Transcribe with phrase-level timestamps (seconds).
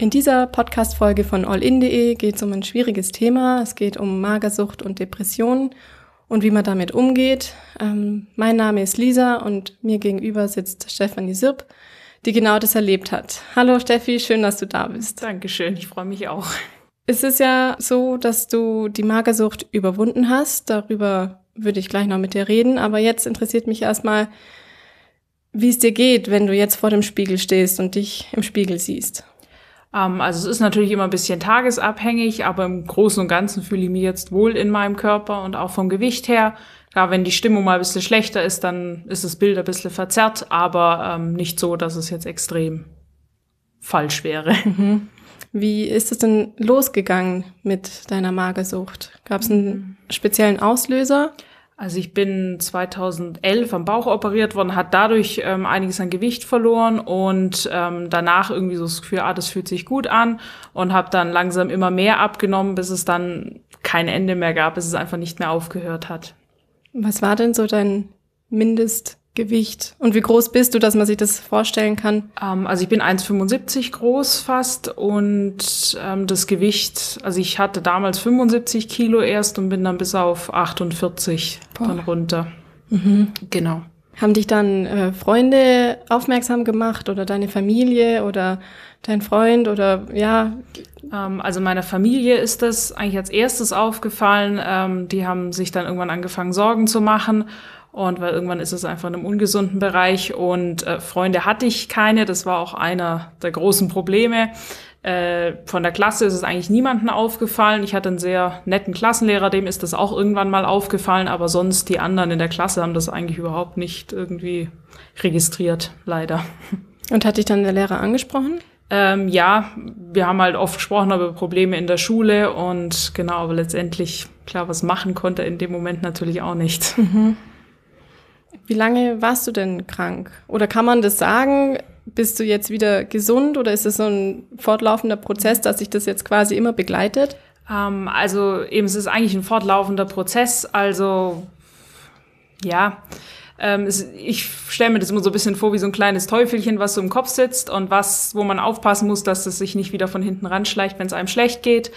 [0.00, 3.60] In dieser Podcast-Folge von allin.de geht es um ein schwieriges Thema.
[3.60, 5.74] Es geht um Magersucht und Depressionen
[6.26, 7.52] und wie man damit umgeht.
[7.78, 11.66] Ähm, mein Name ist Lisa und mir gegenüber sitzt Stefanie Sirp,
[12.24, 13.42] die genau das erlebt hat.
[13.54, 15.22] Hallo Steffi, schön, dass du da bist.
[15.22, 16.46] Dankeschön, ich freue mich auch.
[17.04, 20.70] Es ist ja so, dass du die Magersucht überwunden hast.
[20.70, 22.78] Darüber würde ich gleich noch mit dir reden.
[22.78, 24.28] Aber jetzt interessiert mich erstmal,
[25.52, 28.78] wie es dir geht, wenn du jetzt vor dem Spiegel stehst und dich im Spiegel
[28.78, 29.24] siehst.
[29.94, 33.82] Ähm, also es ist natürlich immer ein bisschen tagesabhängig, aber im Großen und Ganzen fühle
[33.82, 36.54] ich mich jetzt wohl in meinem Körper und auch vom Gewicht her.
[36.94, 39.90] Ja, wenn die Stimmung mal ein bisschen schlechter ist, dann ist das Bild ein bisschen
[39.90, 42.86] verzerrt, aber ähm, nicht so, dass es jetzt extrem
[43.80, 44.54] falsch wäre.
[44.64, 45.08] Mhm.
[45.52, 49.18] Wie ist es denn losgegangen mit deiner Magersucht?
[49.24, 49.96] Gab es einen mhm.
[50.08, 51.32] speziellen Auslöser?
[51.80, 56.98] Also ich bin 2011 am Bauch operiert worden, hat dadurch ähm, einiges an Gewicht verloren
[56.98, 60.40] und ähm, danach irgendwie so das Gefühl, ah, das fühlt sich gut an
[60.74, 64.84] und habe dann langsam immer mehr abgenommen, bis es dann kein Ende mehr gab, bis
[64.84, 66.34] es einfach nicht mehr aufgehört hat.
[66.92, 68.10] Was war denn so dein
[68.50, 69.94] Mindest Gewicht?
[69.98, 72.30] Und wie groß bist du, dass man sich das vorstellen kann?
[72.40, 78.18] Ähm, also ich bin 1,75 groß fast und ähm, das Gewicht, also ich hatte damals
[78.18, 81.88] 75 Kilo erst und bin dann bis auf 48 Boah.
[81.88, 82.48] dann runter.
[82.88, 83.28] Mhm.
[83.50, 83.82] Genau.
[84.20, 88.60] Haben dich dann äh, Freunde aufmerksam gemacht oder deine Familie oder
[89.02, 90.52] dein Freund oder ja?
[91.12, 94.60] Ähm, also meiner Familie ist das eigentlich als erstes aufgefallen.
[94.62, 97.44] Ähm, die haben sich dann irgendwann angefangen, Sorgen zu machen.
[97.92, 101.88] Und weil irgendwann ist es einfach in einem ungesunden Bereich und äh, Freunde hatte ich
[101.88, 102.24] keine.
[102.24, 104.50] Das war auch einer der großen Probleme.
[105.02, 107.82] Äh, von der Klasse ist es eigentlich niemandem aufgefallen.
[107.82, 111.88] Ich hatte einen sehr netten Klassenlehrer, dem ist das auch irgendwann mal aufgefallen, aber sonst
[111.88, 114.68] die anderen in der Klasse haben das eigentlich überhaupt nicht irgendwie
[115.22, 116.44] registriert, leider.
[117.10, 118.60] Und hat dich dann der Lehrer angesprochen?
[118.90, 119.70] Ähm, ja,
[120.12, 124.68] wir haben halt oft gesprochen über Probleme in der Schule und genau, aber letztendlich, klar,
[124.68, 126.98] was machen konnte in dem Moment natürlich auch nicht.
[126.98, 127.36] Mhm.
[128.66, 130.30] Wie lange warst du denn krank?
[130.46, 131.78] Oder kann man das sagen?
[132.06, 136.06] Bist du jetzt wieder gesund oder ist es so ein fortlaufender Prozess, dass sich das
[136.06, 137.36] jetzt quasi immer begleitet?
[137.70, 140.66] Ähm, also eben, es ist eigentlich ein fortlaufender Prozess.
[140.66, 141.46] Also
[142.64, 143.02] ja,
[143.58, 146.26] ähm, es, ich stelle mir das immer so ein bisschen vor wie so ein kleines
[146.26, 149.74] Teufelchen, was so im Kopf sitzt und was, wo man aufpassen muss, dass es sich
[149.74, 151.92] nicht wieder von hinten ranschleicht, wenn es einem schlecht geht.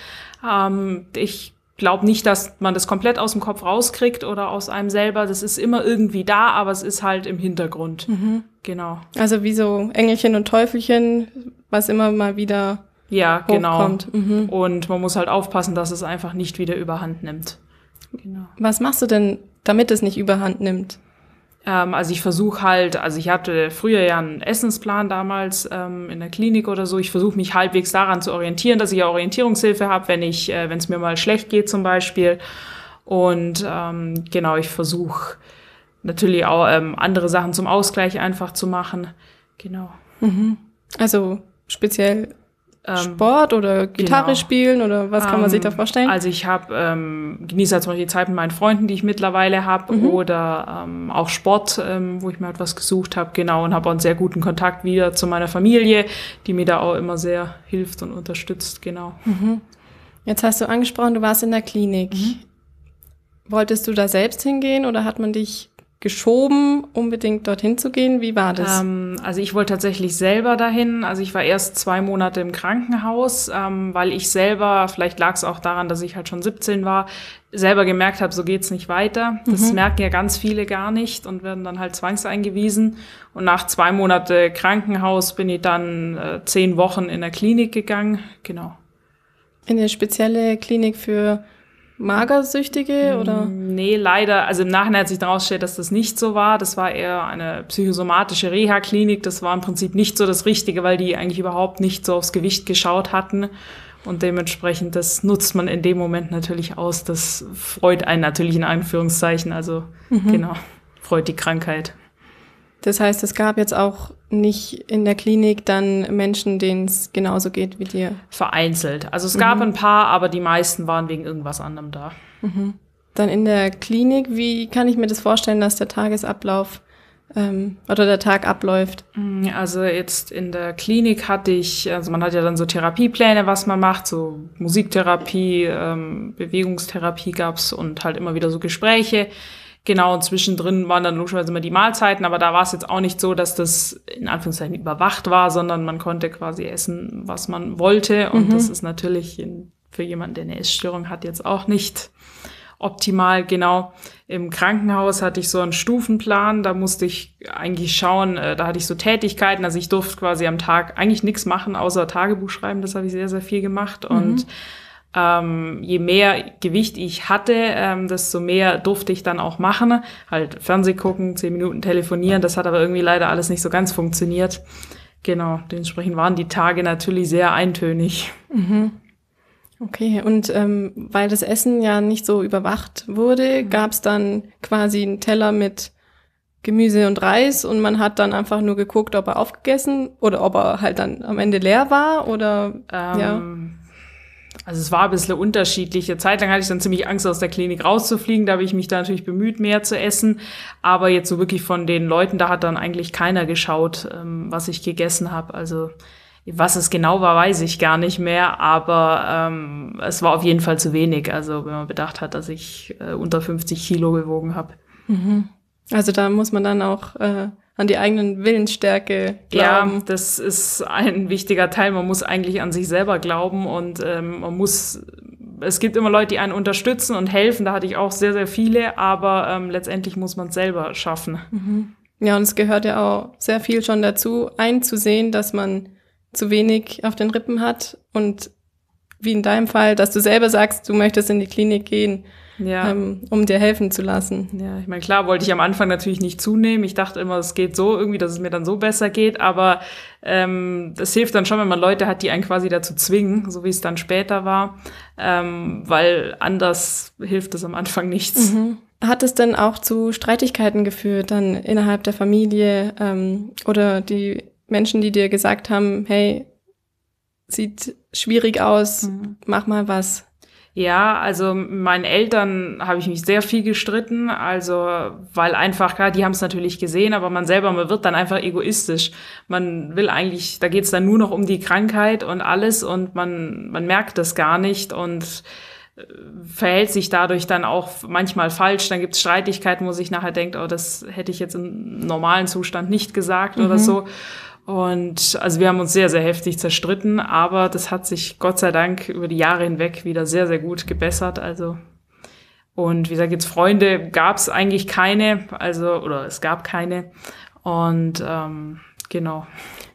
[0.47, 4.89] Ähm, ich glaube nicht, dass man das komplett aus dem Kopf rauskriegt oder aus einem
[4.89, 5.25] selber.
[5.25, 8.07] Das ist immer irgendwie da, aber es ist halt im Hintergrund.
[8.07, 8.43] Mhm.
[8.61, 8.99] Genau.
[9.17, 13.97] Also wie so Engelchen und Teufelchen, was immer mal wieder ja, genau.
[14.11, 14.49] Mhm.
[14.49, 17.59] Und man muss halt aufpassen, dass es einfach nicht wieder überhand nimmt.
[18.11, 18.47] Genau.
[18.57, 20.97] Was machst du denn, damit es nicht überhand nimmt?
[21.65, 26.19] Ähm, also ich versuche halt, also ich hatte früher ja einen Essensplan damals ähm, in
[26.19, 26.99] der Klinik oder so.
[26.99, 30.69] Ich versuche mich halbwegs daran zu orientieren, dass ich ja Orientierungshilfe habe, wenn ich, äh,
[30.69, 32.39] wenn es mir mal schlecht geht zum Beispiel.
[33.05, 35.37] Und ähm, genau, ich versuche
[36.03, 39.07] natürlich auch ähm, andere Sachen zum Ausgleich einfach zu machen.
[39.57, 39.89] Genau.
[40.19, 40.57] Mhm.
[40.99, 42.35] Also speziell
[42.85, 44.35] Sport oder Gitarre genau.
[44.35, 46.09] spielen oder was kann man sich da ähm, vorstellen?
[46.09, 49.03] Also ich habe ähm, genieße halt zum Beispiel die Zeit mit meinen Freunden, die ich
[49.03, 50.07] mittlerweile habe, mhm.
[50.07, 53.91] oder ähm, auch Sport, ähm, wo ich mir etwas gesucht habe, genau, und habe auch
[53.91, 56.05] einen sehr guten Kontakt wieder zu meiner Familie,
[56.45, 59.13] die mir da auch immer sehr hilft und unterstützt, genau.
[59.23, 59.61] Mhm.
[60.25, 62.13] Jetzt hast du angesprochen, du warst in der Klinik.
[62.13, 62.39] Mhm.
[63.47, 65.69] Wolltest du da selbst hingehen oder hat man dich
[66.03, 68.19] geschoben, unbedingt dorthin zu gehen?
[68.19, 68.81] Wie war das?
[68.81, 71.05] Ähm, also ich wollte tatsächlich selber dahin.
[71.05, 75.45] Also ich war erst zwei Monate im Krankenhaus, ähm, weil ich selber, vielleicht lag es
[75.45, 77.05] auch daran, dass ich halt schon 17 war,
[77.53, 79.39] selber gemerkt habe, so geht's nicht weiter.
[79.45, 79.75] Das mhm.
[79.75, 82.97] merken ja ganz viele gar nicht und werden dann halt zwangseingewiesen.
[83.33, 88.19] Und nach zwei Monate Krankenhaus bin ich dann äh, zehn Wochen in der Klinik gegangen.
[88.43, 88.75] Genau.
[89.67, 91.45] In eine spezielle Klinik für
[92.03, 93.45] Magersüchtige oder?
[93.45, 94.45] Nee, leider.
[94.47, 96.57] Also im Nachhinein hat sich daraus gestellt, dass das nicht so war.
[96.57, 99.23] Das war eher eine psychosomatische Reha-Klinik.
[99.23, 102.33] Das war im Prinzip nicht so das Richtige, weil die eigentlich überhaupt nicht so aufs
[102.33, 103.49] Gewicht geschaut hatten.
[104.05, 107.03] Und dementsprechend, das nutzt man in dem Moment natürlich aus.
[107.03, 109.53] Das freut einen natürlich in Anführungszeichen.
[109.53, 110.31] Also mhm.
[110.31, 110.53] genau,
[111.01, 111.93] freut die Krankheit.
[112.83, 117.49] Das heißt, es gab jetzt auch nicht in der Klinik dann Menschen, denen es genauso
[117.49, 118.15] geht wie dir?
[118.29, 119.11] Vereinzelt.
[119.13, 119.61] Also es gab mhm.
[119.61, 122.11] ein paar, aber die meisten waren wegen irgendwas anderem da.
[122.41, 122.73] Mhm.
[123.13, 126.81] Dann in der Klinik, wie kann ich mir das vorstellen, dass der Tagesablauf
[127.37, 129.05] ähm, oder der Tag abläuft?
[129.15, 133.45] Mm, also jetzt in der Klinik hatte ich, also man hat ja dann so Therapiepläne,
[133.45, 139.27] was man macht, so Musiktherapie, ähm, Bewegungstherapie gab's und halt immer wieder so Gespräche
[139.85, 143.01] Genau, und zwischendrin waren dann logischerweise immer die Mahlzeiten, aber da war es jetzt auch
[143.01, 147.79] nicht so, dass das in Anführungszeichen überwacht war, sondern man konnte quasi essen, was man
[147.79, 148.31] wollte.
[148.31, 148.51] Und mhm.
[148.51, 149.45] das ist natürlich
[149.91, 152.11] für jemanden, der eine Essstörung hat, jetzt auch nicht
[152.79, 153.45] optimal.
[153.45, 153.93] Genau.
[154.27, 158.79] Im Krankenhaus hatte ich so einen Stufenplan, da musste ich eigentlich schauen, äh, da hatte
[158.79, 162.81] ich so Tätigkeiten, also ich durfte quasi am Tag eigentlich nichts machen, außer Tagebuch schreiben,
[162.81, 164.09] das habe ich sehr, sehr viel gemacht.
[164.09, 164.15] Mhm.
[164.15, 164.47] Und
[165.15, 170.03] ähm, je mehr Gewicht ich hatte, ähm, desto mehr durfte ich dann auch machen.
[170.29, 173.91] Halt Fernseh gucken, zehn Minuten telefonieren, das hat aber irgendwie leider alles nicht so ganz
[173.91, 174.61] funktioniert.
[175.23, 178.31] Genau, dementsprechend waren die Tage natürlich sehr eintönig.
[178.53, 178.91] Mhm.
[179.79, 183.69] Okay, und ähm, weil das Essen ja nicht so überwacht wurde, mhm.
[183.69, 185.91] gab es dann quasi einen Teller mit
[186.63, 190.55] Gemüse und Reis und man hat dann einfach nur geguckt, ob er aufgegessen oder ob
[190.55, 193.41] er halt dann am Ende leer war oder ähm, ja.
[194.65, 196.09] Also es war ein bisschen unterschiedlich.
[196.09, 198.45] Eine Zeit lang hatte ich dann ziemlich Angst, aus der Klinik rauszufliegen.
[198.45, 200.39] Da habe ich mich da natürlich bemüht, mehr zu essen.
[200.81, 204.67] Aber jetzt so wirklich von den Leuten, da hat dann eigentlich keiner geschaut, ähm, was
[204.69, 205.53] ich gegessen habe.
[205.53, 205.89] Also
[206.45, 208.59] was es genau war, weiß ich gar nicht mehr.
[208.61, 211.33] Aber ähm, es war auf jeden Fall zu wenig.
[211.33, 214.73] Also wenn man bedacht hat, dass ich äh, unter 50 Kilo gewogen habe.
[215.07, 215.49] Mhm.
[215.91, 219.93] Also da muss man dann auch äh, an die eigenen Willensstärke glauben.
[219.95, 221.91] Ja, das ist ein wichtiger Teil.
[221.91, 225.03] Man muss eigentlich an sich selber glauben und ähm, man muss,
[225.59, 227.65] es gibt immer Leute, die einen unterstützen und helfen.
[227.65, 231.39] Da hatte ich auch sehr, sehr viele, aber ähm, letztendlich muss man es selber schaffen.
[231.51, 231.93] Mhm.
[232.19, 235.89] Ja, und es gehört ja auch sehr viel schon dazu, einzusehen, dass man
[236.31, 238.51] zu wenig auf den Rippen hat und
[239.19, 242.25] wie in deinem Fall, dass du selber sagst, du möchtest in die Klinik gehen
[242.57, 242.91] ja.
[242.91, 244.49] ähm, um dir helfen zu lassen.
[244.59, 246.83] Ja, ich meine, klar wollte ich am Anfang natürlich nicht zunehmen.
[246.83, 249.81] Ich dachte immer, es geht so irgendwie, dass es mir dann so besser geht, aber
[250.21, 253.63] ähm, das hilft dann schon, wenn man Leute hat, die einen quasi dazu zwingen, so
[253.63, 254.79] wie es dann später war,
[255.17, 258.51] ähm, weil anders hilft es am Anfang nichts.
[258.53, 258.77] Mhm.
[259.03, 265.01] Hat es denn auch zu Streitigkeiten geführt, dann innerhalb der Familie ähm, oder die Menschen,
[265.01, 266.45] die dir gesagt haben, hey,
[267.47, 269.37] sieht schwierig aus, mhm.
[269.45, 270.25] mach mal was?
[270.75, 274.75] Ja, also meinen Eltern habe ich mich sehr viel gestritten, also
[275.31, 278.41] weil einfach, klar, die haben es natürlich gesehen, aber man selber, man wird dann einfach
[278.41, 279.11] egoistisch.
[279.47, 283.69] Man will eigentlich, da geht's dann nur noch um die Krankheit und alles und man,
[283.69, 285.43] man merkt das gar nicht und
[285.95, 286.01] äh,
[286.51, 288.89] verhält sich dadurch dann auch manchmal falsch.
[288.89, 292.89] Dann gibt's Streitigkeiten, wo sich nachher denkt, oh, das hätte ich jetzt im normalen Zustand
[292.89, 293.65] nicht gesagt mhm.
[293.65, 294.07] oder so.
[294.65, 298.71] Und also wir haben uns sehr, sehr heftig zerstritten, aber das hat sich Gott sei
[298.71, 301.37] Dank über die Jahre hinweg wieder sehr, sehr gut gebessert.
[301.37, 301.77] Also
[302.75, 307.11] und wie gesagt, jetzt Freunde gab es eigentlich keine, also oder es gab keine.
[307.61, 308.79] Und ähm,
[309.09, 309.45] genau.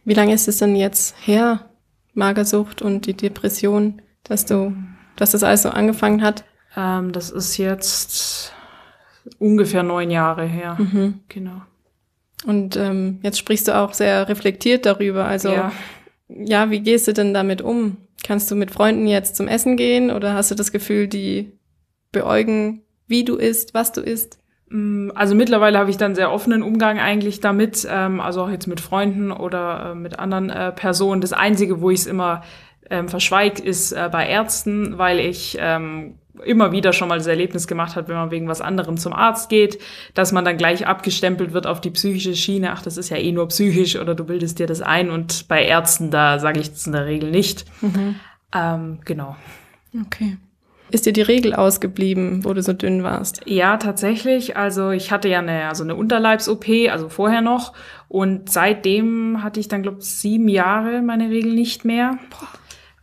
[0.05, 1.71] Wie lange ist es denn jetzt her,
[2.15, 4.75] Magersucht und die Depression, dass du,
[5.17, 6.45] dass das alles so angefangen hat?
[6.77, 8.55] Ähm, das ist jetzt
[9.39, 10.77] ungefähr neun Jahre her.
[10.79, 11.21] Mhm.
[11.29, 11.63] Genau.
[12.49, 15.27] Und ähm, jetzt sprichst du auch sehr reflektiert darüber.
[15.27, 15.71] Also ja.
[16.29, 17.99] ja, wie gehst du denn damit um?
[18.25, 21.53] Kannst du mit Freunden jetzt zum Essen gehen oder hast du das Gefühl, die
[22.11, 24.39] beäugen, wie du isst, was du isst?
[24.71, 28.67] Mm, also mittlerweile habe ich dann sehr offenen Umgang eigentlich damit, ähm, also auch jetzt
[28.67, 31.21] mit Freunden oder äh, mit anderen äh, Personen.
[31.21, 32.45] Das Einzige, wo ich es immer
[32.89, 36.15] ähm, verschweigt, ist äh, bei Ärzten, weil ich ähm,
[36.45, 39.49] immer wieder schon mal das Erlebnis gemacht hat, wenn man wegen was anderem zum Arzt
[39.49, 39.79] geht,
[40.15, 42.73] dass man dann gleich abgestempelt wird auf die psychische Schiene.
[42.73, 45.11] Ach, das ist ja eh nur psychisch oder du bildest dir das ein.
[45.11, 47.65] Und bei Ärzten, da sage ich das in der Regel nicht.
[47.81, 48.17] Mhm.
[48.55, 49.37] Ähm, genau.
[50.07, 50.37] Okay.
[50.91, 53.43] Ist dir die Regel ausgeblieben, wo du so dünn warst?
[53.45, 54.57] Ja, tatsächlich.
[54.57, 57.75] Also ich hatte ja eine, also eine Unterleibs-OP, also vorher noch.
[58.09, 62.19] Und seitdem hatte ich dann, glaube ich, sieben Jahre meine Regel nicht mehr.
[62.31, 62.49] Boah.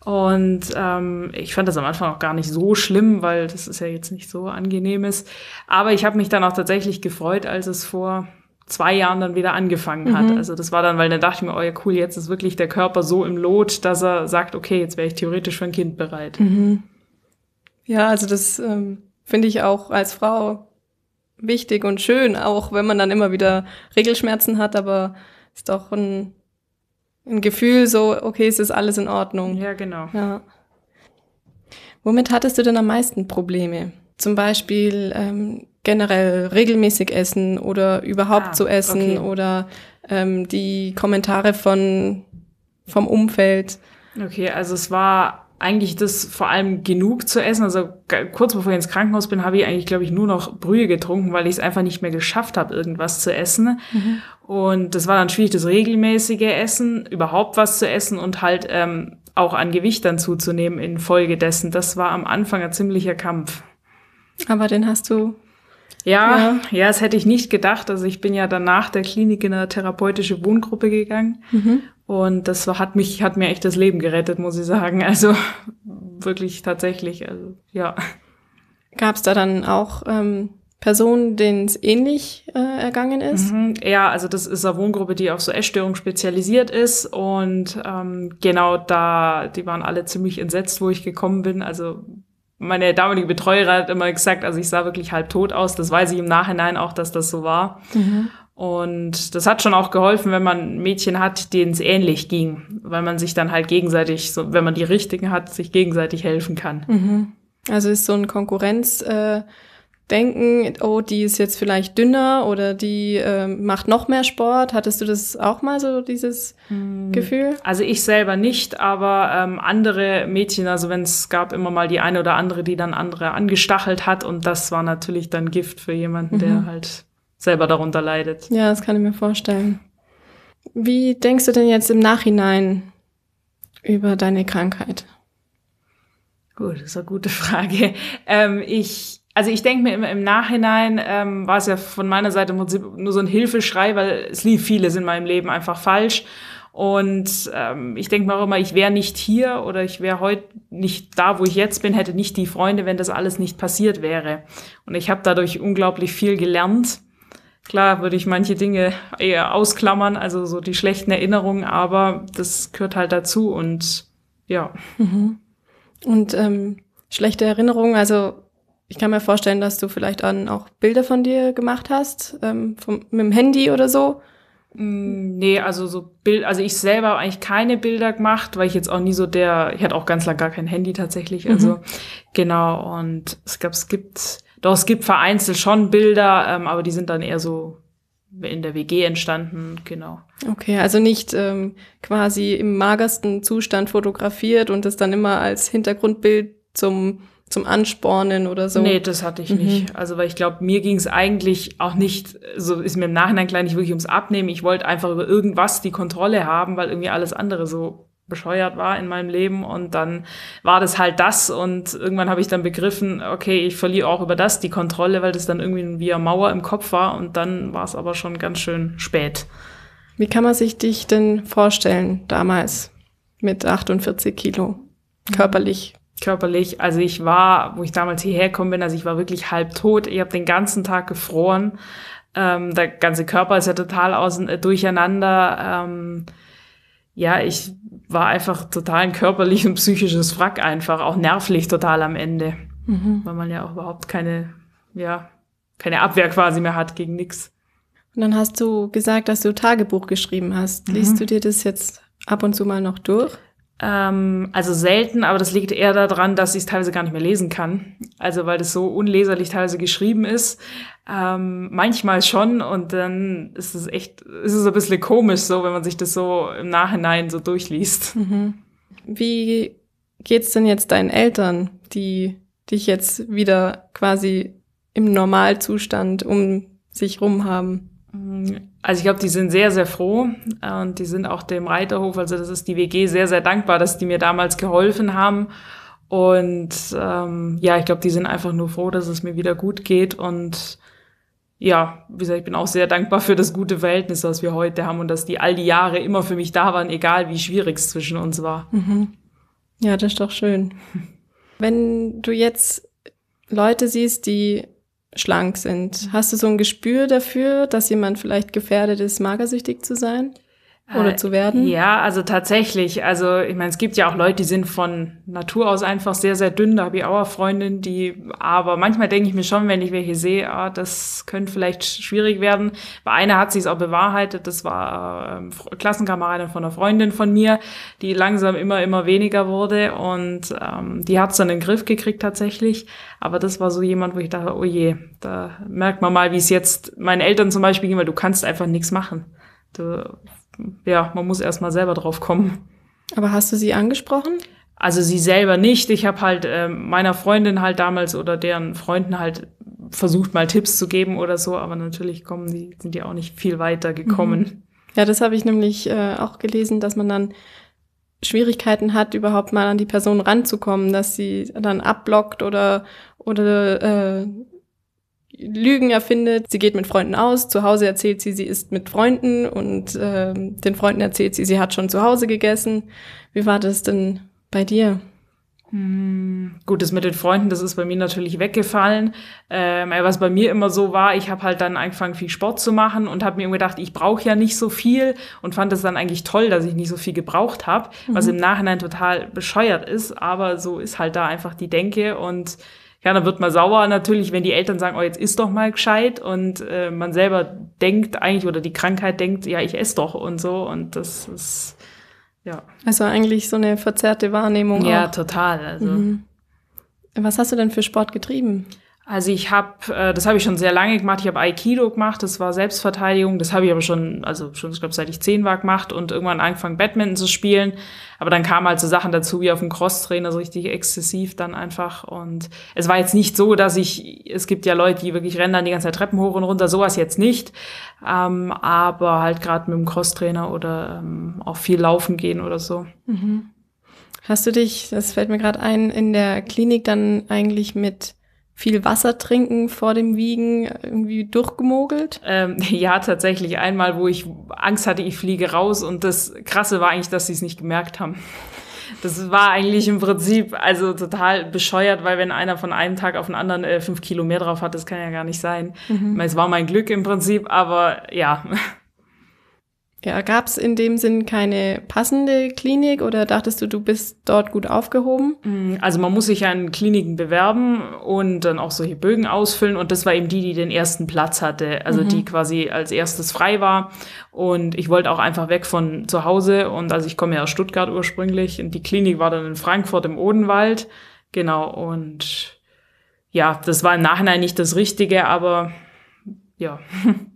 [0.06, 3.80] Und ähm, ich fand das am Anfang auch gar nicht so schlimm, weil das ist
[3.80, 5.26] ja jetzt nicht so angenehmes.
[5.66, 8.28] Aber ich habe mich dann auch tatsächlich gefreut, als es vor
[8.68, 10.30] zwei Jahren dann wieder angefangen hat.
[10.30, 10.38] Mhm.
[10.38, 12.56] Also das war dann, weil dann dachte ich mir, oh ja cool, jetzt ist wirklich
[12.56, 15.72] der Körper so im Lot, dass er sagt, okay, jetzt wäre ich theoretisch für ein
[15.72, 16.40] Kind bereit.
[16.40, 16.84] Mhm.
[17.86, 20.68] Ja, also das ähm, finde ich auch als Frau
[21.38, 25.16] wichtig und schön, auch wenn man dann immer wieder Regelschmerzen hat, aber
[25.56, 26.36] ist doch ein
[27.28, 29.58] ein Gefühl so, okay, es ist alles in Ordnung.
[29.58, 30.10] Ja, genau.
[30.14, 30.42] Ja.
[32.04, 33.92] Womit hattest du denn am meisten Probleme?
[34.18, 39.20] Zum Beispiel ähm, generell regelmäßig essen oder überhaupt ah, zu essen okay.
[39.20, 39.68] oder
[40.10, 42.24] ähm, die Kommentare von
[42.88, 43.80] vom Umfeld.
[44.24, 47.64] Okay, also es war eigentlich das vor allem genug zu essen.
[47.64, 47.90] Also
[48.34, 51.32] kurz bevor ich ins Krankenhaus bin, habe ich eigentlich, glaube ich, nur noch Brühe getrunken,
[51.34, 53.80] weil ich es einfach nicht mehr geschafft habe, irgendwas zu essen.
[53.92, 54.22] Mhm.
[54.46, 59.18] Und das war dann schwierig, das regelmäßige Essen, überhaupt was zu essen und halt ähm,
[59.34, 61.72] auch an Gewicht dann zuzunehmen infolge dessen.
[61.72, 63.64] Das war am Anfang ein ziemlicher Kampf.
[64.48, 65.36] Aber den hast du
[66.06, 67.90] Ja, ja, ja, das hätte ich nicht gedacht.
[67.90, 71.44] Also ich bin ja danach der Klinik in eine therapeutische Wohngruppe gegangen.
[71.52, 71.82] Mhm.
[72.06, 75.04] Und das hat mich, hat mir echt das Leben gerettet, muss ich sagen.
[75.04, 75.36] Also
[75.84, 77.28] wirklich tatsächlich.
[77.28, 77.96] Also ja.
[78.96, 83.52] Gab es da dann auch ähm, Personen, denen es ähnlich äh, ergangen ist?
[83.52, 83.74] Mhm.
[83.82, 87.08] Ja, also das ist eine Wohngruppe, die auf so Essstörungen spezialisiert ist.
[87.08, 91.64] Und ähm, genau da, die waren alle ziemlich entsetzt, wo ich gekommen bin.
[91.64, 92.04] Also
[92.66, 95.76] meine damalige Betreuerin hat immer gesagt, also ich sah wirklich halb tot aus.
[95.76, 97.82] Das weiß ich im Nachhinein auch, dass das so war.
[97.94, 98.30] Mhm.
[98.54, 103.02] Und das hat schon auch geholfen, wenn man Mädchen hat, denen es ähnlich ging, weil
[103.02, 106.86] man sich dann halt gegenseitig, so, wenn man die richtigen hat, sich gegenseitig helfen kann.
[106.88, 107.32] Mhm.
[107.70, 109.02] Also ist so ein Konkurrenz.
[109.02, 109.42] Äh
[110.12, 114.74] denken, oh, die ist jetzt vielleicht dünner oder die äh, macht noch mehr Sport.
[114.74, 117.12] Hattest du das auch mal so, dieses hm.
[117.12, 117.58] Gefühl?
[117.64, 122.00] Also ich selber nicht, aber ähm, andere Mädchen, also wenn es gab immer mal die
[122.00, 125.94] eine oder andere, die dann andere angestachelt hat und das war natürlich dann Gift für
[125.94, 126.40] jemanden, mhm.
[126.40, 127.06] der halt
[127.38, 128.50] selber darunter leidet.
[128.52, 129.80] Ja, das kann ich mir vorstellen.
[130.74, 132.92] Wie denkst du denn jetzt im Nachhinein
[133.82, 135.06] über deine Krankheit?
[136.56, 137.94] Gut, das ist eine gute Frage.
[138.28, 142.32] Ähm, ich also ich denke mir im, im Nachhinein ähm, war es ja von meiner
[142.32, 145.78] Seite im Prinzip nur so ein Hilfeschrei, weil es lief vieles in meinem Leben einfach
[145.78, 146.24] falsch.
[146.72, 150.44] Und ähm, ich denke mir auch immer, ich wäre nicht hier oder ich wäre heute
[150.70, 154.02] nicht da, wo ich jetzt bin, hätte nicht die Freunde, wenn das alles nicht passiert
[154.02, 154.44] wäre.
[154.86, 157.02] Und ich habe dadurch unglaublich viel gelernt.
[157.66, 162.96] Klar würde ich manche Dinge eher ausklammern, also so die schlechten Erinnerungen, aber das gehört
[162.96, 164.06] halt dazu und
[164.48, 164.74] ja.
[164.98, 165.40] Mhm.
[166.06, 166.78] Und ähm,
[167.10, 168.45] schlechte Erinnerungen, also
[168.88, 172.78] ich kann mir vorstellen, dass du vielleicht dann auch Bilder von dir gemacht hast, ähm,
[172.78, 174.22] vom, mit dem Handy oder so.
[174.74, 178.74] Mm, nee, also so Bild, also ich selber habe eigentlich keine Bilder gemacht, weil ich
[178.74, 181.70] jetzt auch nie so der, ich hatte auch ganz lange gar kein Handy tatsächlich, also
[181.70, 181.80] mhm.
[182.34, 186.92] genau und es gab, es gibt, doch es gibt vereinzelt schon Bilder, ähm, aber die
[186.92, 187.78] sind dann eher so
[188.42, 190.20] in der WG entstanden, genau.
[190.50, 196.54] Okay, also nicht ähm, quasi im magersten Zustand fotografiert und das dann immer als Hintergrundbild
[196.74, 198.82] zum zum Anspornen oder so?
[198.82, 199.58] Nee, das hatte ich mhm.
[199.58, 199.96] nicht.
[199.96, 203.48] Also, weil ich glaube, mir ging es eigentlich auch nicht, so ist mir im Nachhinein
[203.48, 204.50] gleich nicht wirklich ums Abnehmen.
[204.50, 208.98] Ich wollte einfach über irgendwas die Kontrolle haben, weil irgendwie alles andere so bescheuert war
[208.98, 210.26] in meinem Leben und dann
[210.64, 214.36] war das halt das und irgendwann habe ich dann begriffen, okay, ich verliere auch über
[214.36, 217.74] das die Kontrolle, weil das dann irgendwie wie eine Mauer im Kopf war und dann
[217.74, 219.46] war es aber schon ganz schön spät.
[220.18, 222.92] Wie kann man sich dich denn vorstellen damals
[223.42, 224.80] mit 48 Kilo
[225.36, 225.94] körperlich?
[226.22, 226.82] Körperlich.
[226.82, 230.08] Also ich war, wo ich damals hierher gekommen bin, also ich war wirklich halb tot.
[230.08, 231.74] Ich habe den ganzen Tag gefroren.
[232.34, 235.86] Ähm, der ganze Körper ist ja total außen, äh, durcheinander.
[235.86, 236.26] Ähm,
[237.14, 237.74] ja, ich
[238.10, 242.56] war einfach total ein körperlich und psychisches Wrack einfach, auch nervlich total am Ende.
[242.86, 243.22] Mhm.
[243.24, 244.54] Weil man ja auch überhaupt keine,
[244.94, 245.30] ja,
[245.78, 247.52] keine Abwehr quasi mehr hat gegen nix.
[248.16, 250.88] Und dann hast du gesagt, dass du Tagebuch geschrieben hast.
[250.88, 251.20] Liest mhm.
[251.20, 253.38] du dir das jetzt ab und zu mal noch durch?
[253.82, 257.22] Ähm, also selten, aber das liegt eher daran, dass ich es teilweise gar nicht mehr
[257.22, 257.96] lesen kann.
[258.18, 260.62] Also weil das so unleserlich teilweise geschrieben ist.
[261.08, 265.74] Ähm, manchmal schon und dann ist es echt, ist es ein bisschen komisch so, wenn
[265.74, 268.16] man sich das so im Nachhinein so durchliest.
[268.16, 268.56] Mhm.
[269.06, 269.76] Wie
[270.24, 272.38] geht's denn jetzt deinen Eltern, die
[272.72, 274.56] dich jetzt wieder quasi
[274.94, 277.90] im Normalzustand um sich rum haben?
[278.82, 280.30] Also ich glaube, die sind sehr, sehr froh
[280.62, 283.98] und die sind auch dem Reiterhof, also das ist die WG, sehr, sehr dankbar, dass
[283.98, 285.48] die mir damals geholfen haben.
[286.08, 289.84] Und ähm, ja, ich glaube, die sind einfach nur froh, dass es mir wieder gut
[289.84, 290.14] geht.
[290.14, 290.78] Und
[291.58, 294.86] ja, wie gesagt, ich bin auch sehr dankbar für das gute Verhältnis, was wir heute
[294.86, 297.78] haben und dass die all die Jahre immer für mich da waren, egal wie schwierig
[297.78, 298.68] es zwischen uns war.
[298.72, 299.14] Mhm.
[299.80, 300.74] Ja, das ist doch schön.
[301.60, 302.88] Wenn du jetzt
[303.50, 304.68] Leute siehst, die
[305.16, 306.10] schlank sind.
[306.12, 310.34] Hast du so ein Gespür dafür, dass jemand vielleicht gefährdet ist, magersüchtig zu sein?
[310.94, 311.68] Oder äh, zu werden?
[311.68, 313.04] Ja, also tatsächlich.
[313.04, 316.36] Also ich meine, es gibt ja auch Leute, die sind von Natur aus einfach sehr,
[316.36, 316.76] sehr dünn.
[316.76, 319.92] Da habe ich auch eine Freundin, die, aber manchmal denke ich mir schon, wenn ich
[319.92, 322.72] welche sehe, ah, das könnte vielleicht schwierig werden.
[323.04, 325.50] Bei einer hat sie es auch bewahrheitet, das war ähm,
[325.80, 327.60] Klassenkameradin von einer Freundin von mir,
[328.04, 331.86] die langsam immer, immer weniger wurde und ähm, die hat es dann in den Griff
[331.86, 332.86] gekriegt tatsächlich.
[333.20, 336.38] Aber das war so jemand, wo ich dachte, oh je, da merkt man mal, wie
[336.38, 339.26] es jetzt meinen Eltern zum Beispiel ging, weil du kannst einfach nichts machen.
[339.74, 340.04] Du
[340.86, 342.68] ja, man muss erst mal selber drauf kommen.
[343.16, 344.34] Aber hast du sie angesprochen?
[344.76, 345.90] Also sie selber nicht.
[345.90, 349.48] Ich habe halt äh, meiner Freundin halt damals oder deren Freunden halt
[349.92, 353.40] versucht, mal Tipps zu geben oder so, aber natürlich kommen die, sind die auch nicht
[353.40, 354.40] viel weiter gekommen.
[354.40, 354.64] Mhm.
[354.96, 357.34] Ja, das habe ich nämlich äh, auch gelesen, dass man dann
[358.24, 362.86] Schwierigkeiten hat, überhaupt mal an die Person ranzukommen, dass sie dann abblockt oder
[363.18, 364.28] oder äh,
[365.40, 366.50] Lügen erfindet.
[366.50, 370.34] Sie geht mit Freunden aus, zu Hause erzählt sie, sie ist mit Freunden und äh,
[370.36, 372.84] den Freunden erzählt sie, sie hat schon zu Hause gegessen.
[373.34, 375.00] Wie war das denn bei dir?
[375.72, 379.14] Hm, gut, das mit den Freunden, das ist bei mir natürlich weggefallen.
[379.50, 382.72] Ähm, was bei mir immer so war, ich habe halt dann angefangen, viel Sport zu
[382.72, 385.98] machen und habe mir gedacht, ich brauche ja nicht so viel und fand es dann
[385.98, 388.16] eigentlich toll, dass ich nicht so viel gebraucht habe, mhm.
[388.16, 392.58] was im Nachhinein total bescheuert ist, aber so ist halt da einfach die Denke und
[393.06, 395.72] ja, dann wird man sauer natürlich, wenn die Eltern sagen, oh, jetzt isst doch mal
[395.72, 397.44] gescheit und äh, man selber
[397.80, 401.78] denkt eigentlich oder die Krankheit denkt, ja, ich esse doch und so und das ist,
[402.44, 402.64] ja.
[402.84, 404.84] Also eigentlich so eine verzerrte Wahrnehmung.
[404.86, 405.12] Ja, auch.
[405.12, 405.64] total.
[405.64, 405.86] Also.
[405.86, 406.24] Mhm.
[407.14, 408.66] Was hast du denn für Sport getrieben?
[409.08, 411.20] Also ich habe, äh, das habe ich schon sehr lange gemacht.
[411.22, 413.38] Ich habe Aikido gemacht, das war Selbstverteidigung.
[413.38, 416.12] Das habe ich aber schon, also schon, ich glaube, seit ich zehn war gemacht und
[416.12, 417.74] irgendwann angefangen, Badminton zu spielen.
[418.18, 421.54] Aber dann kamen halt so Sachen dazu wie auf dem Crosstrainer, so richtig exzessiv dann
[421.54, 422.04] einfach.
[422.04, 425.54] Und es war jetzt nicht so, dass ich, es gibt ja Leute, die wirklich rennen
[425.54, 427.54] dann die ganze Zeit Treppen hoch und runter, sowas jetzt nicht.
[428.04, 432.88] Ähm, aber halt gerade mit dem Crosstrainer oder ähm, auch viel laufen gehen oder so.
[433.06, 433.52] Mhm.
[434.28, 438.16] Hast du dich, das fällt mir gerade ein, in der Klinik dann eigentlich mit
[438.58, 442.22] viel Wasser trinken vor dem Wiegen irgendwie durchgemogelt?
[442.26, 446.90] Ähm, ja, tatsächlich einmal, wo ich Angst hatte, ich fliege raus und das Krasse war
[446.90, 448.16] eigentlich, dass sie es nicht gemerkt haben.
[449.02, 453.26] Das war eigentlich im Prinzip also total bescheuert, weil wenn einer von einem Tag auf
[453.26, 455.74] den anderen äh, fünf Kilo mehr drauf hat, das kann ja gar nicht sein.
[455.90, 456.20] Mhm.
[456.20, 458.44] Es war mein Glück im Prinzip, aber ja.
[460.06, 464.52] Ja, gab es in dem Sinn keine passende Klinik oder dachtest du, du bist dort
[464.52, 465.36] gut aufgehoben?
[465.44, 469.76] Mm, also man muss sich ja in Kliniken bewerben und dann auch solche Bögen ausfüllen
[469.76, 472.10] und das war eben die, die den ersten Platz hatte, also mhm.
[472.10, 473.92] die quasi als erstes frei war
[474.30, 477.50] und ich wollte auch einfach weg von zu Hause und also ich komme ja aus
[477.50, 480.88] Stuttgart ursprünglich und die Klinik war dann in Frankfurt im Odenwald,
[481.32, 482.60] genau und
[483.32, 485.72] ja, das war im Nachhinein nicht das Richtige, aber
[486.58, 486.80] ja.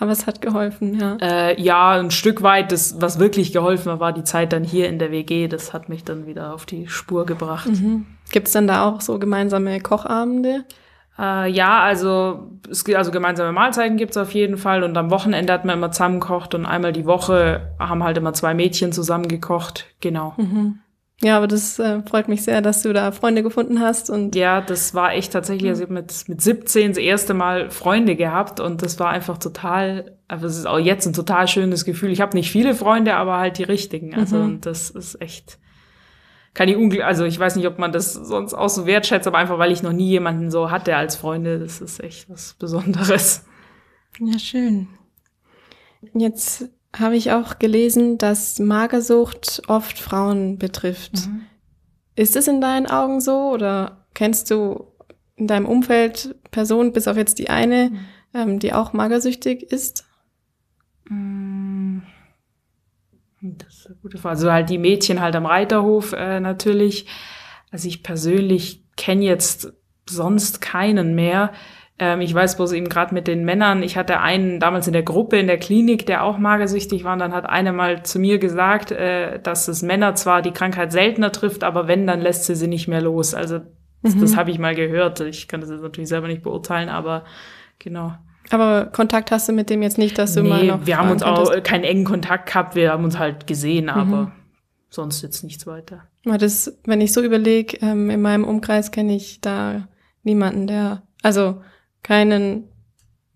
[0.00, 1.16] Aber es hat geholfen, ja.
[1.20, 2.72] Äh, ja, ein Stück weit.
[2.72, 5.46] Das, was wirklich geholfen hat, war die Zeit dann hier in der WG.
[5.46, 7.68] Das hat mich dann wieder auf die Spur gebracht.
[7.68, 8.06] Mhm.
[8.32, 10.64] Gibt es dann da auch so gemeinsame Kochabende?
[11.18, 15.52] Äh, ja, also es gibt also gemeinsame Mahlzeiten gibt's auf jeden Fall und am Wochenende
[15.52, 19.28] hat man immer zusammen gekocht und einmal die Woche haben halt immer zwei Mädchen zusammen
[19.28, 20.34] gekocht, genau.
[20.36, 20.80] Mhm.
[21.22, 24.10] Ja, aber das äh, freut mich sehr, dass du da Freunde gefunden hast.
[24.10, 28.60] Und ja, das war echt tatsächlich, also mit, mit 17 das erste Mal Freunde gehabt
[28.60, 32.10] und das war einfach total, also es ist auch jetzt ein total schönes Gefühl.
[32.10, 34.14] Ich habe nicht viele Freunde, aber halt die richtigen.
[34.14, 34.44] Also mhm.
[34.44, 35.58] und das ist echt,
[36.52, 39.38] kann ich ungl also ich weiß nicht, ob man das sonst auch so wertschätzt, aber
[39.38, 43.46] einfach weil ich noch nie jemanden so hatte als Freunde, das ist echt was Besonderes.
[44.18, 44.88] Ja, schön.
[46.12, 51.26] Jetzt habe ich auch gelesen, dass Magersucht oft Frauen betrifft.
[51.26, 51.42] Mhm.
[52.16, 54.86] Ist es in deinen Augen so oder kennst du
[55.36, 57.98] in deinem Umfeld Personen, bis auf jetzt die eine, mhm.
[58.32, 60.04] ähm, die auch magersüchtig ist?
[61.08, 61.98] Mm.
[63.40, 64.36] Das ist eine gute Frage.
[64.36, 67.06] Also halt die Mädchen halt am Reiterhof äh, natürlich.
[67.70, 69.72] Also ich persönlich kenne jetzt
[70.08, 71.52] sonst keinen mehr.
[71.98, 75.04] Ähm, ich weiß bloß eben gerade mit den Männern, ich hatte einen damals in der
[75.04, 78.38] Gruppe in der Klinik, der auch magersüchtig war, und dann hat einer mal zu mir
[78.38, 82.56] gesagt, äh, dass es Männer zwar die Krankheit seltener trifft, aber wenn, dann lässt sie
[82.56, 83.34] sie nicht mehr los.
[83.34, 83.60] Also
[84.02, 84.20] das, mhm.
[84.20, 85.20] das habe ich mal gehört.
[85.20, 87.24] Ich kann das jetzt natürlich selber nicht beurteilen, aber
[87.78, 88.14] genau.
[88.50, 90.86] Aber Kontakt hast du mit dem jetzt nicht, dass du nee, mal noch.
[90.86, 91.64] Wir haben uns auch könntest.
[91.64, 94.32] keinen engen Kontakt gehabt, wir haben uns halt gesehen, aber mhm.
[94.90, 96.02] sonst jetzt nichts weiter.
[96.24, 99.88] Das, wenn ich so überlege, ähm, in meinem Umkreis kenne ich da
[100.22, 101.62] niemanden, der, also
[102.04, 102.68] keinen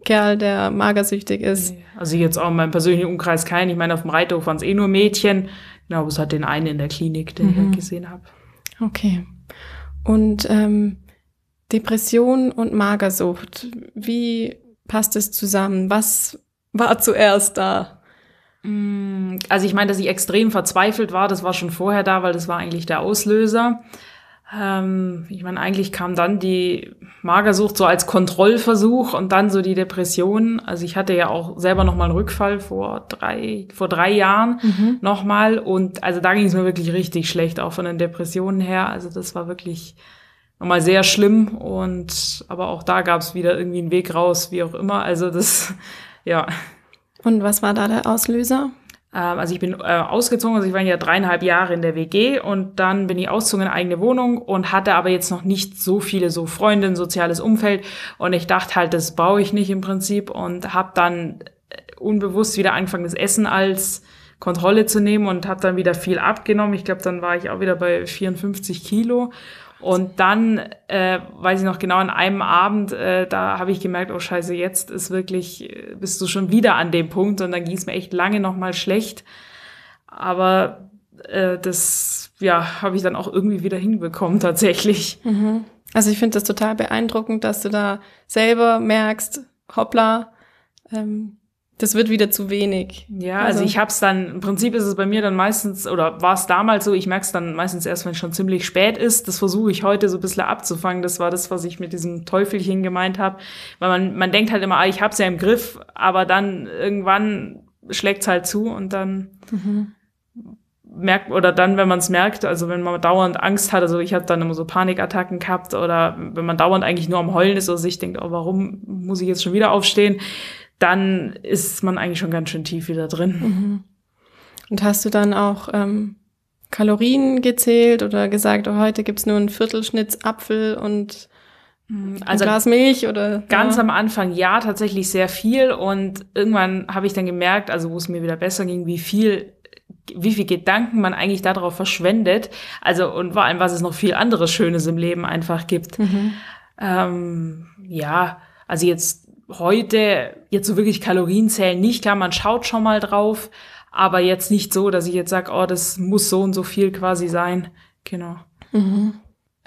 [0.04, 1.74] Kerl, der magersüchtig ist.
[1.96, 3.70] Also jetzt auch in meinem persönlichen Umkreis keinen.
[3.70, 5.48] Ich meine, auf dem Reiterhof waren es eh nur Mädchen.
[5.88, 7.70] Genau, es hat den einen in der Klinik, den mhm.
[7.70, 8.22] ich gesehen habe.
[8.80, 9.26] Okay.
[10.04, 10.98] Und ähm,
[11.72, 15.90] Depression und Magersucht, wie passt es zusammen?
[15.90, 16.38] Was
[16.72, 18.02] war zuerst da?
[18.62, 22.32] Mm, also ich meine, dass ich extrem verzweifelt war, das war schon vorher da, weil
[22.32, 23.82] das war eigentlich der Auslöser.
[24.54, 29.74] Ähm, ich meine, eigentlich kam dann die Magersucht so als Kontrollversuch und dann so die
[29.74, 30.60] Depression.
[30.60, 34.60] Also ich hatte ja auch selber noch mal einen Rückfall vor drei, vor drei Jahren
[34.62, 34.98] mhm.
[35.02, 38.60] noch mal und also da ging es mir wirklich richtig schlecht, auch von den Depressionen
[38.60, 38.88] her.
[38.88, 39.96] Also das war wirklich
[40.58, 44.62] nochmal sehr schlimm und aber auch da gab es wieder irgendwie einen Weg raus, wie
[44.62, 45.02] auch immer.
[45.02, 45.74] Also das,
[46.24, 46.46] ja.
[47.22, 48.70] Und was war da der Auslöser?
[49.14, 52.40] Ähm, also ich bin äh, ausgezogen, also ich war ja dreieinhalb Jahre in der WG
[52.40, 56.00] und dann bin ich ausgezogen in eigene Wohnung und hatte aber jetzt noch nicht so
[56.00, 57.84] viele so Freunde, ein soziales Umfeld
[58.18, 61.40] und ich dachte halt, das brauche ich nicht im Prinzip und habe dann
[61.70, 64.02] äh, unbewusst wieder angefangen, das Essen als
[64.40, 66.74] Kontrolle zu nehmen und habe dann wieder viel abgenommen.
[66.74, 69.32] Ich glaube, dann war ich auch wieder bei 54 Kilo
[69.80, 74.10] Und dann, äh, weiß ich noch genau, an einem Abend, äh, da habe ich gemerkt,
[74.10, 77.64] oh scheiße, jetzt ist wirklich, äh, bist du schon wieder an dem Punkt und dann
[77.64, 79.24] ging es mir echt lange nochmal schlecht.
[80.06, 80.90] Aber
[81.28, 85.20] äh, das, ja, habe ich dann auch irgendwie wieder hinbekommen tatsächlich.
[85.22, 85.64] Mhm.
[85.94, 89.42] Also ich finde das total beeindruckend, dass du da selber merkst,
[89.74, 90.32] hoppla,
[90.92, 91.38] ähm,
[91.78, 93.06] das wird wieder zu wenig.
[93.08, 95.86] Ja, also, also ich habe es dann, im Prinzip ist es bei mir dann meistens,
[95.86, 98.66] oder war es damals so, ich merke es dann meistens erst, wenn es schon ziemlich
[98.66, 99.28] spät ist.
[99.28, 101.02] Das versuche ich heute so ein bisschen abzufangen.
[101.02, 103.38] Das war das, was ich mit diesem Teufelchen gemeint habe.
[103.78, 106.66] Weil man, man denkt halt immer, ah, ich habe es ja im Griff, aber dann
[106.66, 107.60] irgendwann
[107.90, 109.92] schlägt es halt zu und dann mhm.
[110.84, 114.14] merkt, oder dann, wenn man es merkt, also wenn man dauernd Angst hat, also ich
[114.14, 117.68] habe dann immer so Panikattacken gehabt oder wenn man dauernd eigentlich nur am Heulen ist
[117.68, 120.20] oder sich denkt, oh, warum muss ich jetzt schon wieder aufstehen?
[120.78, 123.40] Dann ist man eigentlich schon ganz schön tief wieder drin.
[123.40, 123.84] Mhm.
[124.70, 126.16] Und hast du dann auch ähm,
[126.70, 131.28] Kalorien gezählt oder gesagt, oh, heute gibt's nur einen Viertelschnitz Apfel und
[131.90, 133.82] ein also Glas Milch oder ganz ja.
[133.82, 138.10] am Anfang ja tatsächlich sehr viel und irgendwann habe ich dann gemerkt, also wo es
[138.10, 139.54] mir wieder besser ging, wie viel
[140.14, 142.50] wie viel Gedanken man eigentlich darauf verschwendet,
[142.82, 145.98] also und vor allem was es noch viel anderes Schönes im Leben einfach gibt.
[145.98, 146.32] Mhm.
[146.78, 152.02] Ähm, ja, also jetzt heute jetzt so wirklich Kalorien zählen nicht.
[152.02, 153.50] Klar, man schaut schon mal drauf,
[153.90, 156.92] aber jetzt nicht so, dass ich jetzt sage, oh, das muss so und so viel
[156.92, 157.68] quasi sein.
[158.04, 158.36] Genau.
[158.72, 159.14] Mhm.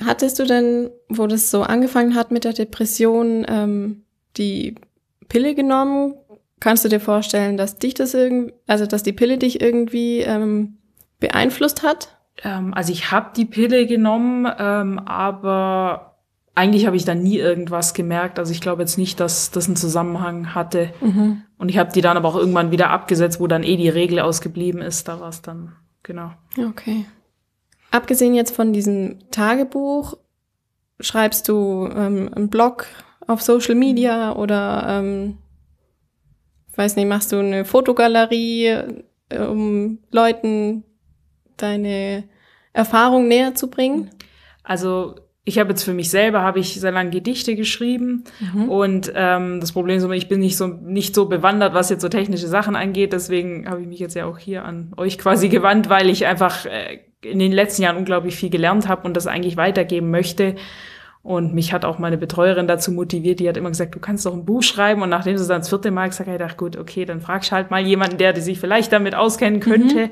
[0.04, 4.04] Hattest du denn, wo das so angefangen hat mit der Depression, ähm,
[4.38, 4.76] die
[5.30, 6.16] Pille genommen?
[6.60, 10.78] Kannst du dir vorstellen, dass dich das irgendwie, also dass die Pille dich irgendwie ähm,
[11.20, 12.18] beeinflusst hat?
[12.44, 16.11] Ähm, also ich habe die Pille genommen, ähm, aber
[16.54, 18.38] eigentlich habe ich da nie irgendwas gemerkt.
[18.38, 20.92] Also ich glaube jetzt nicht, dass das einen Zusammenhang hatte.
[21.00, 21.44] Mhm.
[21.58, 24.20] Und ich habe die dann aber auch irgendwann wieder abgesetzt, wo dann eh die Regel
[24.20, 25.08] ausgeblieben ist.
[25.08, 26.32] Da war es dann, genau.
[26.58, 27.06] Okay.
[27.92, 30.18] Abgesehen jetzt von diesem Tagebuch,
[31.00, 32.86] schreibst du ähm, einen Blog
[33.28, 35.38] auf Social Media oder, ähm,
[36.76, 38.84] weiß nicht, machst du eine Fotogalerie,
[39.30, 40.84] äh, um Leuten
[41.58, 42.24] deine
[42.74, 44.10] Erfahrung näher zu bringen?
[44.64, 48.70] Also ich habe jetzt für mich selber habe ich sehr lange Gedichte geschrieben mhm.
[48.70, 52.02] und ähm, das Problem ist immer, ich bin nicht so nicht so bewandert, was jetzt
[52.02, 53.12] so technische Sachen angeht.
[53.12, 56.66] Deswegen habe ich mich jetzt ja auch hier an euch quasi gewandt, weil ich einfach
[56.68, 60.56] äh, in den letzten Jahren unglaublich viel gelernt habe und das eigentlich weitergeben möchte.
[61.24, 64.34] Und mich hat auch meine Betreuerin dazu motiviert, die hat immer gesagt, du kannst doch
[64.34, 65.04] ein Buch schreiben.
[65.04, 67.22] Und nachdem sie es dann das vierte Mal gesagt hat, ich dachte, gut, okay, dann
[67.22, 70.08] fragst halt mal jemanden, der, der sich vielleicht damit auskennen könnte.
[70.08, 70.12] Mhm.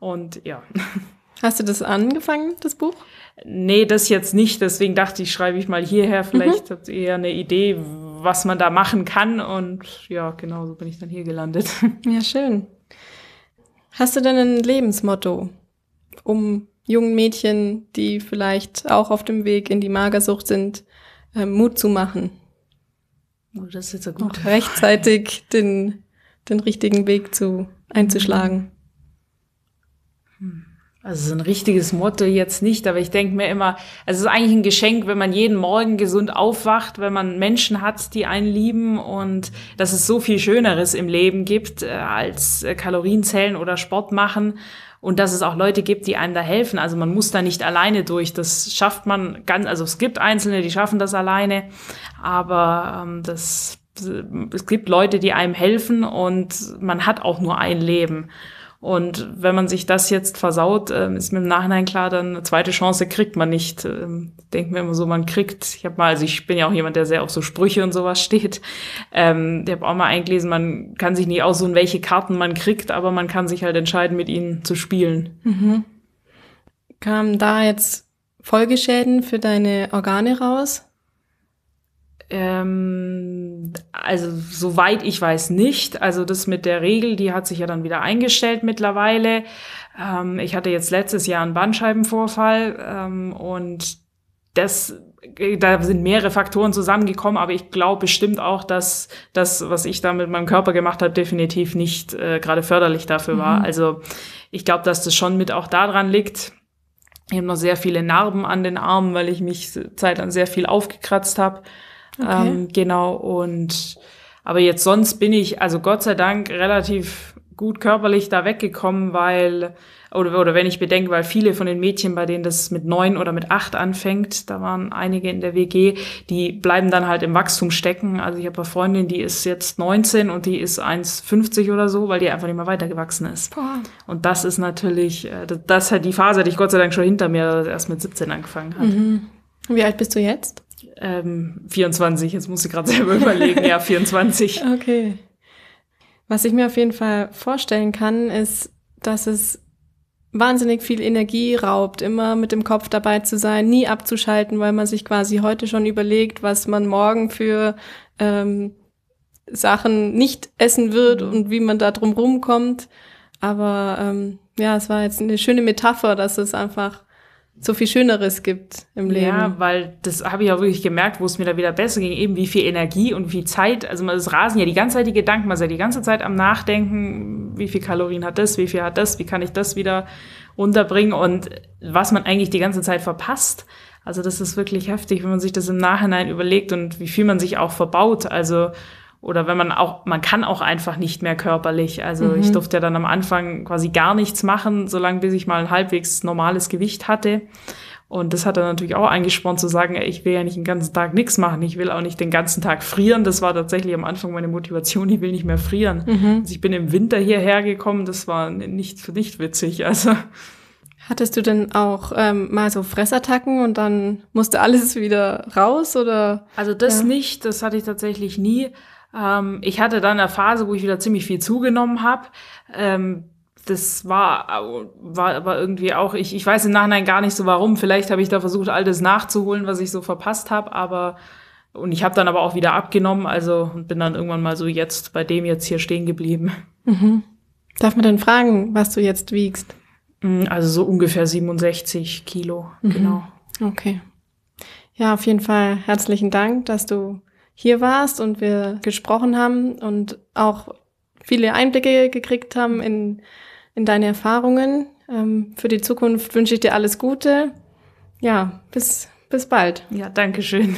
[0.00, 0.62] Und ja.
[1.42, 2.94] Hast du das angefangen, das Buch?
[3.44, 4.60] Nee, das jetzt nicht.
[4.60, 6.24] Deswegen dachte ich, schreibe ich mal hierher.
[6.24, 6.74] Vielleicht mhm.
[6.74, 9.40] habt ihr eher eine Idee, was man da machen kann.
[9.40, 11.68] Und ja, genau so bin ich dann hier gelandet.
[12.06, 12.66] Ja, schön.
[13.92, 15.48] Hast du denn ein Lebensmotto,
[16.22, 20.84] um jungen Mädchen, die vielleicht auch auf dem Weg in die Magersucht sind,
[21.34, 22.30] äh, Mut zu machen?
[23.56, 24.38] Oh, das ist jetzt so gut.
[24.38, 26.04] Auch rechtzeitig den,
[26.48, 28.70] den richtigen Weg zu einzuschlagen.
[31.06, 34.50] Also so ein richtiges Motto jetzt nicht, aber ich denke mir immer, es ist eigentlich
[34.50, 38.98] ein Geschenk, wenn man jeden Morgen gesund aufwacht, wenn man Menschen hat, die einen lieben
[38.98, 44.10] und dass es so viel Schöneres im Leben gibt äh, als äh, Kalorienzellen oder Sport
[44.10, 44.58] machen
[45.00, 46.76] und dass es auch Leute gibt, die einem da helfen.
[46.76, 48.32] Also man muss da nicht alleine durch.
[48.32, 51.68] Das schafft man ganz, also es gibt Einzelne, die schaffen das alleine,
[52.20, 53.78] aber ähm, das
[54.52, 58.28] es gibt Leute, die einem helfen und man hat auch nur ein Leben.
[58.86, 62.44] Und wenn man sich das jetzt versaut, ähm, ist mir im Nachhinein klar, dann eine
[62.44, 63.84] zweite Chance kriegt man nicht.
[63.84, 66.72] Ähm, denken wir immer so, man kriegt, ich habe mal, also ich bin ja auch
[66.72, 68.60] jemand, der sehr auf so Sprüche und sowas steht.
[69.10, 72.92] Ähm, ich habe auch mal eingelesen, man kann sich nicht aussuchen, welche Karten man kriegt,
[72.92, 75.40] aber man kann sich halt entscheiden, mit ihnen zu spielen.
[75.42, 75.84] Mhm.
[77.00, 78.06] Kamen da jetzt
[78.40, 80.85] Folgeschäden für deine Organe raus?
[82.28, 86.02] Ähm, also soweit ich weiß nicht.
[86.02, 89.44] Also das mit der Regel, die hat sich ja dann wieder eingestellt mittlerweile.
[89.98, 93.98] Ähm, ich hatte jetzt letztes Jahr einen Bandscheibenvorfall ähm, und
[94.54, 95.00] das
[95.58, 100.12] da sind mehrere Faktoren zusammengekommen, aber ich glaube bestimmt auch, dass das, was ich da
[100.12, 103.38] mit meinem Körper gemacht habe, definitiv nicht äh, gerade förderlich dafür mhm.
[103.38, 103.64] war.
[103.64, 104.00] Also
[104.50, 106.52] ich glaube, dass das schon mit auch daran liegt.
[107.30, 110.64] Ich habe noch sehr viele Narben an den Armen, weil ich mich zeitlang sehr viel
[110.64, 111.62] aufgekratzt habe.
[112.18, 112.48] Okay.
[112.48, 113.96] Ähm, genau, und
[114.44, 119.74] aber jetzt sonst bin ich, also Gott sei Dank, relativ gut körperlich da weggekommen, weil,
[120.12, 123.16] oder, oder wenn ich bedenke, weil viele von den Mädchen, bei denen das mit neun
[123.16, 125.94] oder mit acht anfängt, da waren einige in der WG,
[126.30, 128.20] die bleiben dann halt im Wachstum stecken.
[128.20, 132.08] Also ich habe eine Freundin, die ist jetzt 19 und die ist 1,50 oder so,
[132.08, 133.54] weil die einfach nicht mehr weitergewachsen ist.
[133.54, 133.80] Boah.
[134.06, 137.04] Und das ist natürlich, äh, das hat die Phase, die ich Gott sei Dank schon
[137.04, 138.86] hinter mir erst mit 17 angefangen hat.
[138.86, 139.22] Mhm.
[139.68, 140.62] Wie alt bist du jetzt?
[140.96, 143.64] Ähm, 24, jetzt muss ich gerade selber überlegen.
[143.64, 144.62] Ja, 24.
[144.74, 145.14] Okay.
[146.28, 149.62] Was ich mir auf jeden Fall vorstellen kann, ist, dass es
[150.32, 154.86] wahnsinnig viel Energie raubt, immer mit dem Kopf dabei zu sein, nie abzuschalten, weil man
[154.86, 157.76] sich quasi heute schon überlegt, was man morgen für
[158.18, 158.74] ähm,
[159.46, 161.32] Sachen nicht essen wird mhm.
[161.32, 162.88] und wie man da drum rumkommt.
[163.40, 167.04] Aber ähm, ja, es war jetzt eine schöne Metapher, dass es einfach
[167.60, 169.26] so viel Schöneres gibt im Leben.
[169.26, 172.12] Ja, weil das habe ich auch wirklich gemerkt, wo es mir da wieder besser ging,
[172.12, 175.12] eben wie viel Energie und wie Zeit, also man rasen ja die ganze Zeit die
[175.12, 178.66] Gedanken, man ist ja die ganze Zeit am Nachdenken, wie viel Kalorien hat das, wie
[178.66, 180.06] viel hat das, wie kann ich das wieder
[180.54, 183.66] unterbringen und was man eigentlich die ganze Zeit verpasst.
[184.04, 187.24] Also das ist wirklich heftig, wenn man sich das im Nachhinein überlegt und wie viel
[187.24, 188.26] man sich auch verbaut.
[188.26, 188.70] Also
[189.26, 192.04] oder wenn man auch, man kann auch einfach nicht mehr körperlich.
[192.04, 192.40] Also mhm.
[192.40, 195.68] ich durfte ja dann am Anfang quasi gar nichts machen, solange bis ich mal ein
[195.68, 197.42] halbwegs normales Gewicht hatte.
[198.06, 200.94] Und das hat dann natürlich auch eingespornt zu sagen, ich will ja nicht den ganzen
[200.94, 203.24] Tag nichts machen, ich will auch nicht den ganzen Tag frieren.
[203.24, 206.04] Das war tatsächlich am Anfang meine Motivation, ich will nicht mehr frieren.
[206.06, 206.40] Mhm.
[206.42, 209.84] Also ich bin im Winter hierher gekommen, das war nicht, nicht witzig.
[209.86, 210.12] Also
[211.08, 216.46] Hattest du denn auch ähm, mal so Fressattacken und dann musste alles wieder raus oder?
[216.56, 217.06] Also das ja.
[217.06, 218.72] nicht, das hatte ich tatsächlich nie.
[219.16, 222.26] Ähm, ich hatte dann eine Phase, wo ich wieder ziemlich viel zugenommen habe.
[222.74, 223.24] Ähm,
[223.66, 224.46] das war,
[225.00, 227.76] war aber irgendwie auch, ich, ich weiß im Nachhinein gar nicht so warum.
[227.76, 231.16] Vielleicht habe ich da versucht, all das nachzuholen, was ich so verpasst habe, aber
[231.72, 234.66] und ich habe dann aber auch wieder abgenommen, also und bin dann irgendwann mal so
[234.66, 236.52] jetzt bei dem jetzt hier stehen geblieben.
[236.84, 237.22] Mhm.
[237.78, 239.74] Darf man denn fragen, was du jetzt wiegst?
[240.22, 242.90] Mm, also so ungefähr 67 Kilo, mhm.
[242.90, 243.28] genau.
[243.60, 244.00] Okay.
[244.94, 247.20] Ja, auf jeden Fall herzlichen Dank, dass du
[247.54, 250.68] hier warst und wir gesprochen haben und auch
[251.24, 253.22] viele Einblicke gekriegt haben in,
[253.74, 254.86] in deine Erfahrungen.
[255.08, 257.52] Ähm, für die Zukunft wünsche ich dir alles Gute.
[258.20, 259.84] Ja, bis, bis bald.
[259.90, 260.76] Ja, danke schön.